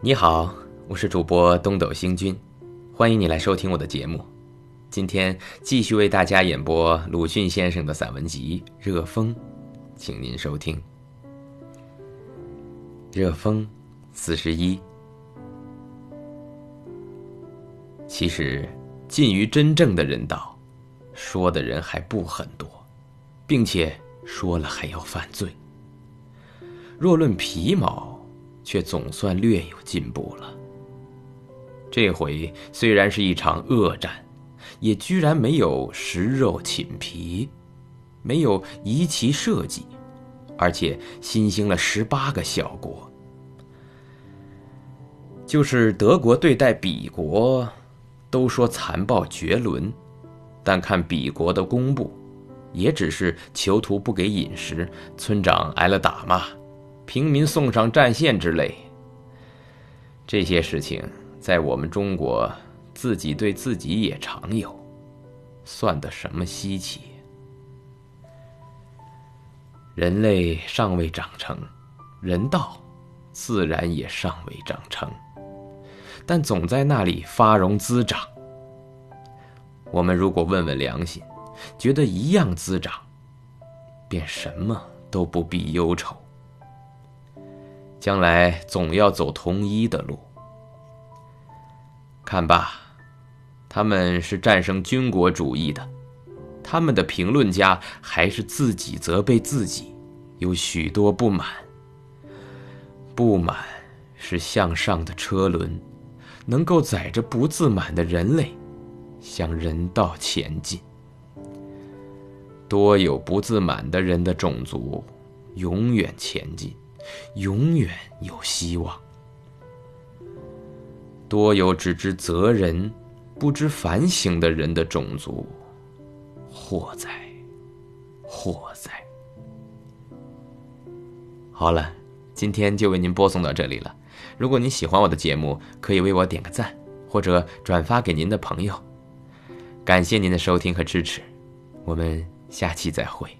[0.00, 0.54] 你好，
[0.86, 2.38] 我是主播东斗星君，
[2.94, 4.24] 欢迎你来收听我的节目。
[4.90, 9.34] 今天继续为大家演播鲁迅先生的散文集《热风》，
[9.96, 10.76] 请您收听
[13.12, 13.62] 《热风》
[14.12, 14.78] 四十一。
[18.06, 18.68] 其实，
[19.08, 20.56] 近于真正的人道，
[21.12, 22.68] 说的人还不很多，
[23.48, 23.92] 并且
[24.24, 25.50] 说了还要犯罪。
[27.00, 28.17] 若论皮毛，
[28.68, 30.54] 却总算略有进步了。
[31.90, 34.22] 这回虽然是一场恶战，
[34.78, 37.48] 也居然没有食肉寝皮，
[38.20, 39.86] 没有移旗设计，
[40.58, 43.10] 而且新兴了十八个小国。
[45.46, 47.66] 就是德国对待比国，
[48.28, 49.90] 都说残暴绝伦，
[50.62, 52.12] 但看比国的公布，
[52.74, 56.42] 也只是囚徒不给饮食，村长挨了打骂。
[57.08, 58.74] 平民送上战线之类，
[60.26, 61.02] 这些事情
[61.40, 62.52] 在我们中国
[62.92, 64.78] 自己对自己也常有，
[65.64, 67.00] 算得什么稀奇？
[69.94, 71.58] 人类尚未长成，
[72.20, 72.76] 人道
[73.32, 75.10] 自然也尚未长成，
[76.26, 78.20] 但总在那里发荣滋长。
[79.90, 81.22] 我们如果问问良心，
[81.78, 82.92] 觉得一样滋长，
[84.10, 84.78] 便什么
[85.10, 86.14] 都不必忧愁。
[88.00, 90.18] 将来总要走统一的路。
[92.24, 92.72] 看吧，
[93.68, 95.88] 他们是战胜军国主义的，
[96.62, 99.94] 他们的评论家还是自己责备自己，
[100.38, 101.46] 有许多不满。
[103.14, 103.56] 不满
[104.14, 105.80] 是向上的车轮，
[106.46, 108.52] 能够载着不自满的人类，
[109.20, 110.78] 向人道前进。
[112.68, 115.02] 多有不自满的人的种族，
[115.54, 116.76] 永远前进。
[117.34, 118.98] 永远有希望。
[121.28, 122.90] 多有只知责人、
[123.38, 125.46] 不知反省的人的种族，
[126.50, 127.08] 祸哉，
[128.22, 128.90] 祸哉！
[131.52, 131.92] 好了，
[132.34, 133.94] 今天就为您播送到这里了。
[134.36, 136.74] 如果您喜欢我的节目，可以为我点个赞，
[137.08, 138.74] 或者转发给您的朋友。
[139.84, 141.20] 感谢您的收听和支持，
[141.84, 143.37] 我们下期再会。